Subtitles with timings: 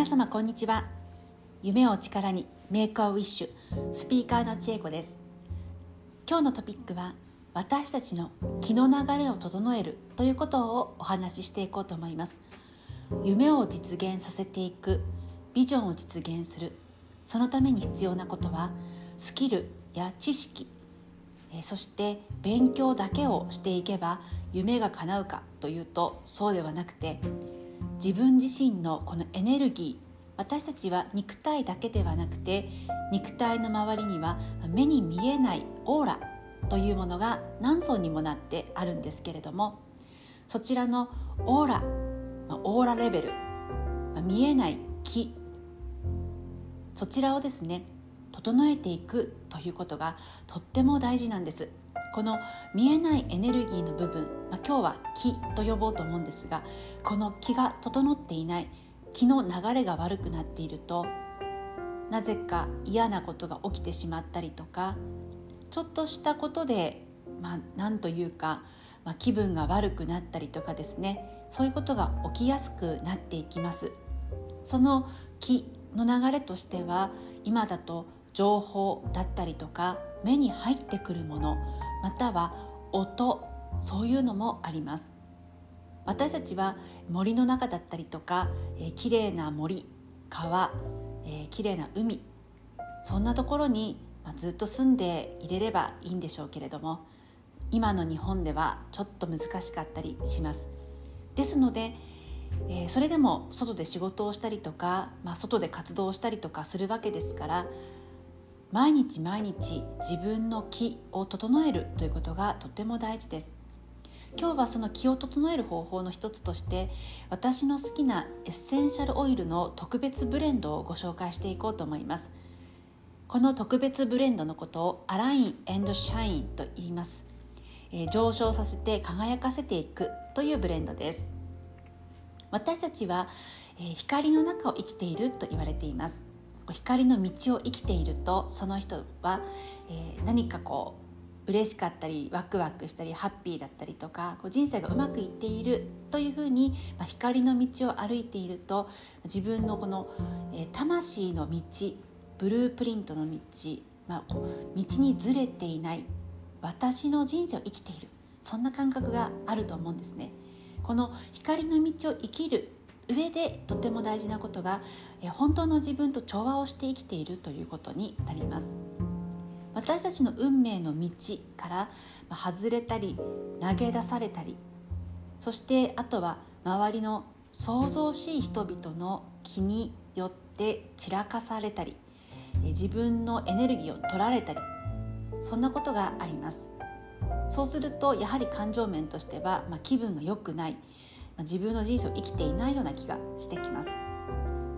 [0.00, 0.86] 皆様こんにちは。
[1.62, 5.20] 夢を力にメイクアウィッシュスピーカーの千恵子です。
[6.26, 7.12] 今日のトピックは
[7.52, 8.30] 私たちの
[8.62, 12.40] 気の流れを整えるということをお話ししていこうと思います。
[13.24, 15.02] 夢を実現させていく
[15.52, 16.72] ビジョンを実現する
[17.26, 18.70] そのために必要なことは
[19.18, 20.66] スキルや知識
[21.60, 24.22] そして勉強だけをしていけば
[24.54, 27.20] 夢が叶うかというとそうではなくて
[28.02, 32.68] 自分自身のこのエネルギー私たちは肉体だけではなくて
[33.12, 36.20] 肉体の周りには目に見えないオーラ
[36.68, 39.80] というものが何層にもなってあるんですけれども
[40.48, 41.10] そちらの
[41.44, 41.82] オーラ
[42.64, 43.32] オーラレベル
[44.22, 45.34] 見えない気
[46.94, 47.84] そちらをですね
[48.32, 51.68] 整えていくということがとっても大事なんです。
[52.12, 52.38] この
[52.74, 56.62] 見えないエネルギーの部分、まあ、今日は気と呼ぼうと思うんですが
[57.04, 58.70] この気が整っていない
[59.12, 61.06] 気の流れが悪くなっていると
[62.10, 64.96] なぜか嫌なことが起きてしまったりとか
[65.70, 67.06] ちょっとしたことで、
[67.40, 68.62] まあ、なんというか、
[69.04, 73.92] まあ、気分が悪くなったりとかですねそういうことが起きやすくなっていきます。
[74.62, 75.08] その
[75.40, 77.10] 気の流れとしては
[77.44, 81.56] 今だと情報だったりとか目に入ってくるもの
[82.02, 82.54] または
[82.92, 83.44] 音
[83.80, 85.10] そういうのもあります。
[86.04, 86.76] 私たちは
[87.08, 88.48] 森の中だったりとか、
[88.78, 89.86] えー、綺麗な森
[90.28, 90.72] 川、
[91.24, 92.22] えー、綺麗な海
[93.04, 97.06] そんなところに、まあ、ずっと住んでいれればいいんでしょうけれども
[97.70, 100.68] 今の日本ではちょっと難しかったりします。
[101.36, 101.94] ですので、
[102.68, 107.66] えー、それでも外で仕事をしたりとか、まあ、外で活動したりとかするわけですから
[108.72, 113.56] 毎日毎日自分の気を整えるということがとても大事です。
[114.38, 116.88] 今日はその気を整える方法の一つとして
[117.30, 122.30] 私の好きなエッセンシャルオイルの特別ブレンドをご紹介していこうと思います。
[123.26, 127.24] この特別ブレンドのことをアラインシャインと言います、
[127.92, 131.32] えー、上昇させて輝かせていくというブレンドです。
[132.52, 133.28] 私たちは、
[133.78, 136.29] えー、光の中を生きていると言われています。
[136.72, 139.40] 光の道を生きているとその人は、
[139.88, 140.96] えー、何かこ
[141.46, 148.88] う嬉しかったりワクワクしたりハッピーだったりとかこう人生がうまくいっているというふうに、まあ、光の道を歩いていると
[149.24, 150.08] 自分のこの、
[150.54, 151.60] えー、魂の道
[152.38, 153.38] ブループリントの道、
[154.06, 156.04] まあ、こう道にずれていない
[156.62, 158.06] 私の人生を生きている
[158.42, 160.30] そんな感覚があると思うんですね。
[160.82, 162.68] この光の道を生きる
[163.12, 164.82] 上でとても大事なことが
[165.22, 168.76] 本当の自分と調和をして生きているということになります。
[169.74, 171.10] 私たちの運命の道
[171.56, 171.90] から
[172.30, 173.16] 外れたり
[173.60, 174.56] 投げ出されたり
[175.38, 181.96] そしてあとは周りの創造しい人々の気によって散らかされたり
[182.62, 184.58] 自分のエネルギーを取られたり
[185.40, 186.68] そんなことがあります。
[187.48, 190.76] そうするとやはり感情面としては、まあ、気分が良くない。
[191.42, 193.90] 自分の人生を生きていないような気がしてきます。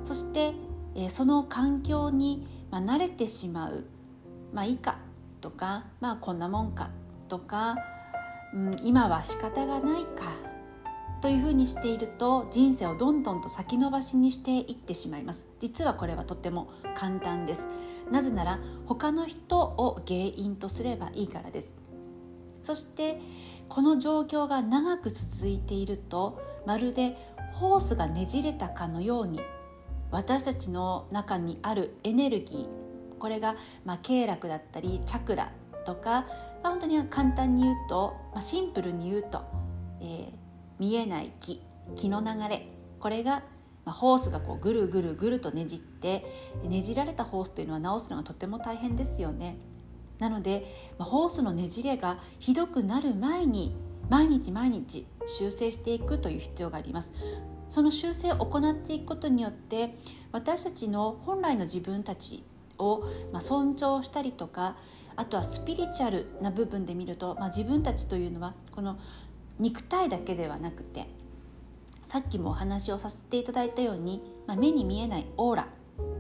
[0.05, 0.53] そして、
[0.95, 3.85] えその環境に、ま慣れてしまう
[4.53, 4.99] まあいいか
[5.41, 6.91] とかまあこんなもんか
[7.29, 7.77] とか、
[8.55, 10.25] うん、今は仕方がないか
[11.21, 15.47] というふうにしていると人生をどんどんと先延ばしにしていってしまいます。
[15.61, 17.69] 実はこれはとても簡単です。
[18.11, 21.77] なぜなら他の人を原因とすればいいからです。
[22.61, 23.21] そして
[23.73, 27.17] この状況が長く続いているとまるで
[27.55, 29.41] ホースがねじれたかのように
[30.11, 33.57] 私たちの中にあるエネルギーこれが、
[33.87, 35.53] まあ、経絡だったりチャクラ
[35.87, 36.27] とか、
[36.63, 39.43] まあ、本当に簡単に言うと、まあ、シンプルに言うと、
[40.03, 40.33] えー、
[40.79, 41.63] 見えない気
[41.97, 42.69] 気の流れ
[43.01, 43.43] これが、
[43.87, 46.27] まあ、ホースがこうぐるぐるぐるとねじって
[46.63, 49.57] ねじられたホースというのは直すのがとても大変ですよね。
[50.23, 50.65] なので、
[50.99, 53.75] まあ、ホースのねじれがひどくなる前に
[54.09, 57.13] 毎日毎日修正していくという必要があります。
[57.69, 59.99] その修正を行っていくことによって
[60.31, 62.45] 私たちの本来の自分たち
[62.79, 63.03] を、
[63.33, 64.77] ま尊重したりとか
[65.17, 68.99] あとはスピリチュアルな部分で見ると、まあ、自分たちというのはこの
[69.59, 71.07] 肉体だけではなくて
[72.05, 75.69] さっきもお話をさせていただいたように、まあ、目に見えないオーラ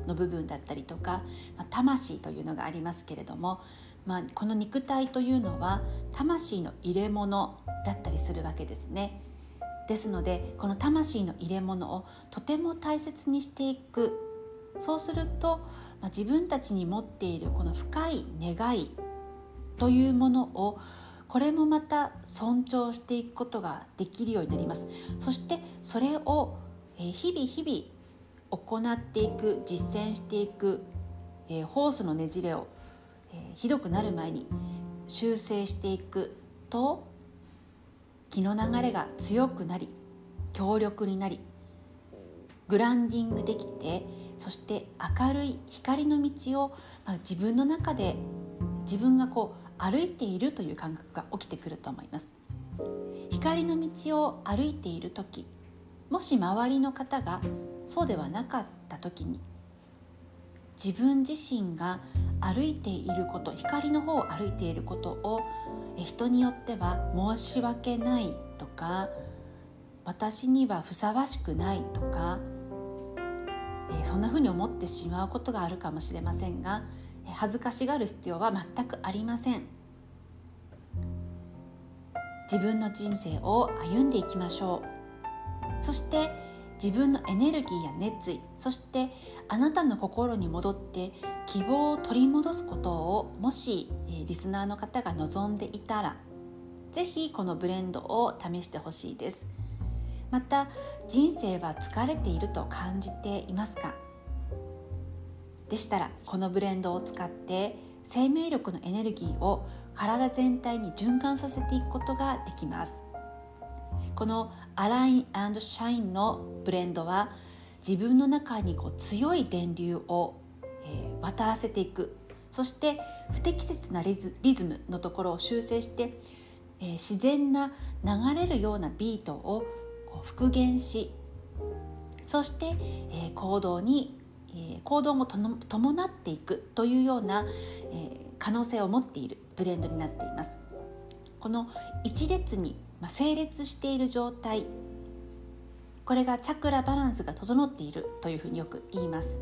[0.06, 1.22] の部分だったりとか、
[1.56, 3.60] まあ、魂というのがありますけれども、
[4.06, 5.82] まあ、この肉体というのは
[6.12, 9.22] 魂の入れ物だったりするわけですね。
[9.88, 14.12] ですのでこの魂の入れ物をとても大切にしていく
[14.78, 15.58] そうすると、
[16.00, 18.94] まあ、自分たちに持っているこの深い願い
[19.78, 20.78] というものを
[21.28, 24.88] これもまた尊重していくことができるようになります
[25.19, 26.58] そしてそれを
[26.96, 28.02] 日々日々
[28.52, 30.82] 行っていく実践していく、
[31.48, 32.66] え、ホースのねじれを、
[33.32, 34.46] え、ひどくなる前に
[35.08, 36.37] 修正していく
[36.70, 37.06] と
[38.31, 39.94] 気の流れが強くなり
[40.52, 41.40] 強力になり
[42.69, 44.06] グランディングできて
[44.38, 44.87] そして
[45.19, 46.69] 明るい光の道を、
[47.05, 48.17] まあ、自分の中で
[48.84, 52.32] 自分がこう歩いているという感覚が起きてくると思います。
[53.31, 55.46] 光の道を歩いている時
[56.11, 57.40] もし周りの方が
[57.87, 59.40] そうではなかった時に
[60.82, 62.00] 自分自身が
[62.43, 65.43] 歩いていること光の方を歩いていることを
[65.97, 69.09] 人によっては申し訳ないとか
[70.05, 72.41] 私にはふさわしくないとか
[74.03, 76.83] そんなふうに思ってしまうことがあるかもしれませんが
[77.27, 79.62] 恥ずかしがる必要は全くありません。
[82.50, 84.83] 自分の人生を歩んでいきましょ
[85.81, 85.85] う。
[85.85, 86.31] そして
[86.82, 89.11] 自分のエネルギーや熱意そして
[89.49, 91.12] あなたの心に戻って
[91.46, 93.88] 希望を取り戻すことをもし
[94.26, 96.17] リスナーの方が望んでいたら
[96.90, 99.46] 是非このブレンドを試してほしいです。
[100.31, 100.69] また
[101.08, 103.94] 人生は疲れていると感じていますか？
[105.69, 113.02] でしたらこのブレンドを使って生命力のエネルギーを体全体に循環させていくことができます。
[114.22, 115.26] このアライン
[115.58, 117.32] シャインのブレンドは
[117.84, 120.36] 自分の中にこう強い電流を、
[120.84, 122.16] えー、渡らせていく。
[122.52, 123.00] そして
[123.32, 126.20] 不適切なリズリズムのところを修正して、
[126.78, 127.72] えー、自然な
[128.04, 129.66] 流れるようなビートを
[130.06, 131.12] こう復元し
[132.24, 132.66] そして、
[133.10, 134.20] えー、行動に、
[134.50, 137.44] えー、行動も伴っていくというような、
[137.90, 140.60] えー、可能性を持っているブレンドになっています。
[141.40, 141.66] この
[142.04, 144.64] 一列にまあ、整列している状態。
[146.04, 149.40] これがチャクラバランスが整っているというふうによく言います。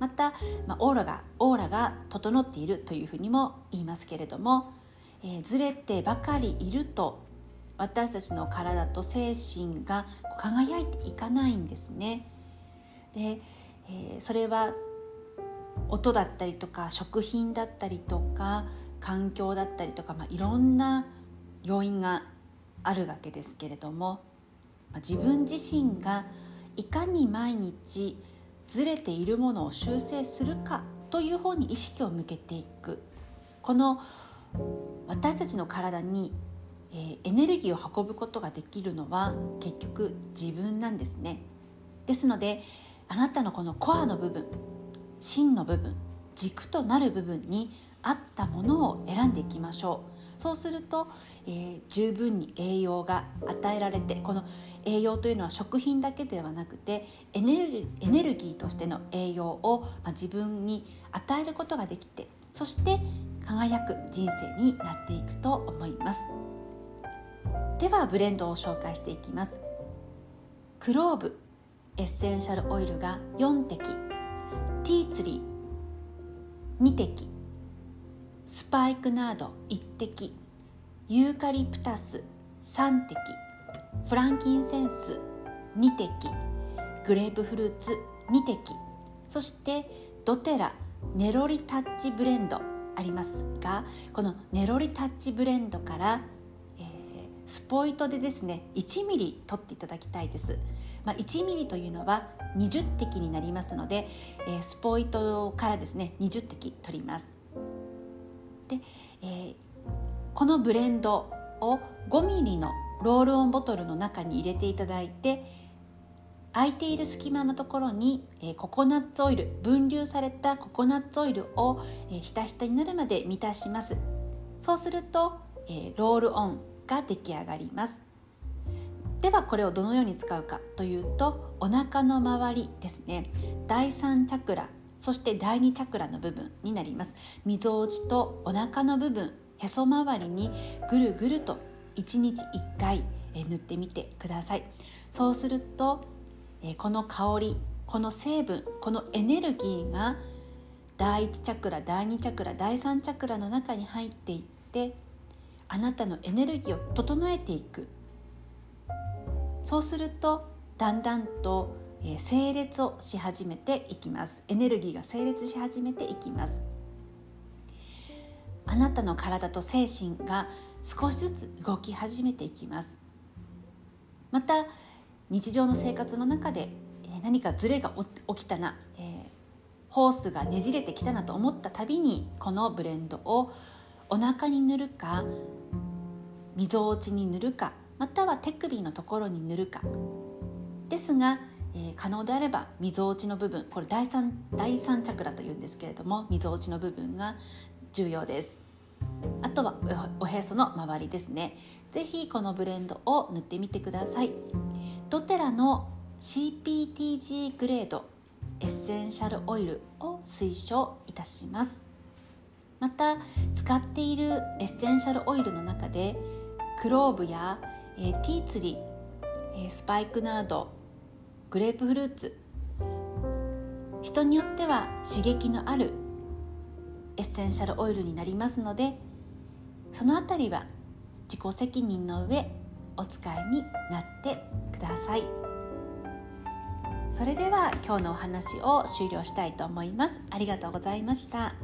[0.00, 0.32] また、
[0.66, 4.72] まあ、オーラがオーラが整っているというふうにも言いますけれども、
[5.22, 7.24] えー、ずれてばかりいると
[7.78, 10.06] 私たちの体と精神が
[10.38, 12.28] 輝いていかないんですね。
[13.14, 13.40] で、
[13.88, 14.72] えー、それは
[15.88, 18.64] 音だったりとか食品だったりとか
[18.98, 21.06] 環境だったりとか、まあ、いろんな
[21.62, 22.24] 要因が
[22.88, 24.22] あるわけですけれども
[24.96, 26.24] 自分自身が
[26.76, 28.16] いかに毎日
[28.66, 33.02] ずれているものを修正するかという方に意識を向けていく。
[33.62, 34.00] この
[35.06, 36.32] 私たちの体に、
[36.92, 41.42] え、エネルギーを運ぶことができるのは結局自分なんですね。
[42.06, 42.62] ですので
[43.08, 44.46] あなたのこのコアの部分
[45.20, 45.94] 芯の部分
[46.34, 47.70] 軸となる部分に
[48.02, 50.15] 合ったものを選んでいきましょう。
[50.36, 51.08] そうすると、
[51.46, 54.44] えー、十分に栄養が与えられてこの
[54.84, 63.00] 栄養というのは食品だけではなくてエネルエネルギーとしての栄養を、まあ、自分に与えることができてそして
[63.44, 66.20] 輝く人生になっていくと思います。
[67.78, 69.60] ではブレンドを紹介していきます。
[70.80, 71.38] クローブ
[71.98, 73.78] エッセンシャルオイルが4滴。
[73.80, 77.35] ティーツリー2滴。
[78.66, 80.36] スパイクナード1滴
[81.06, 82.24] ユーカリプタス
[82.64, 83.14] 3滴。
[84.08, 85.20] フランキンセンス
[85.78, 86.08] 2滴。
[87.06, 87.92] グレープフルーツ
[88.28, 88.58] 2滴。
[89.28, 89.88] そして
[90.24, 90.74] ドテラ
[91.14, 92.60] ネロリタッチブレンド
[92.96, 96.20] ありますがこのネロリタッチブレンドから、
[96.80, 96.86] えー、
[97.46, 100.58] スポイトでですね1ミリ取っていただきたいです、
[101.04, 104.08] まあ、1ミリというのは20滴になりますので、
[104.48, 107.35] えー、スポイトからですね20滴取ります。
[108.68, 108.80] で、
[109.22, 109.54] えー、
[110.34, 111.30] このブレンド
[111.60, 111.78] を
[112.10, 115.44] 5mm のロールオンボトルの中に入れていただいて
[116.52, 123.98] 空いている隙間のところに、えー、ココナッツオイル分流されたココナッツオイルを、えー、ひたひたになるまで満たします。
[124.62, 128.00] そうすると、えー、ロールオンが出来上がります。
[129.20, 133.30] ではこれをどのように使うかというとお腹の周りですね。
[133.66, 137.14] 第3チャクラそして第2チャクラの部分になります。
[137.44, 140.50] みぞおちとお腹の部分へそ周りに
[140.90, 141.58] ぐるぐると
[141.96, 144.64] 1日1回塗ってみてください。
[145.10, 146.04] そうすると
[146.78, 150.16] この香りこの成分このエネルギーが
[150.96, 154.96] 第1チャクラ第2チャクラ第3チャクラの中に入っていって
[155.68, 157.88] あなたのエネルギーを整えていく。
[159.62, 160.48] そうすると
[160.78, 164.44] だんだんとえ整列をし始めていきます。
[164.48, 166.60] エネルギーが整列し始めていきます。
[168.66, 170.48] あなたの体と精神が
[170.82, 172.98] 少しずつ動き始めていきます。
[174.30, 174.66] また
[175.30, 176.68] 日常の生活の中で、
[177.22, 177.92] 何かズレが
[178.28, 179.04] 起きたな、えー、
[179.88, 183.50] ホースがねじれてきたなと思ったたびにこのブレンドを
[184.08, 185.24] お腹に塗るか
[186.54, 189.80] みぞおちに塗るかまたは手首のところに塗るか。
[190.88, 191.40] ですが、
[191.78, 197.36] えー、可能であればみぞおちの部分これ第三第三チャクラというんですけれどもみぞおちの部分が
[197.92, 198.62] 重要です。
[199.42, 199.76] あとは
[200.18, 201.58] おへその周りですね。
[201.92, 204.32] 是非このブレンドを塗ってみてください。
[205.10, 208.06] ドテラの CPTG グレード
[208.60, 211.84] エッセンシャルオイルを推奨いたします。
[212.80, 213.18] また
[213.54, 216.16] 使っているエッセンシャルオイルの中で
[216.80, 217.58] クローブや、
[217.98, 220.72] えー、ティーツリー、えー、スパイクナード
[221.48, 222.36] グレープフルーツ。
[224.02, 225.92] 人によっては刺激のある
[227.16, 228.98] エッセンシャルオイルになりますので
[229.90, 230.66] そのあたりは
[231.28, 232.50] 自己責任の上
[232.96, 235.22] お使いになってください。
[237.10, 240.20] それでは今日のお話を終了したいと思います。
[240.30, 241.54] ありがとうございました。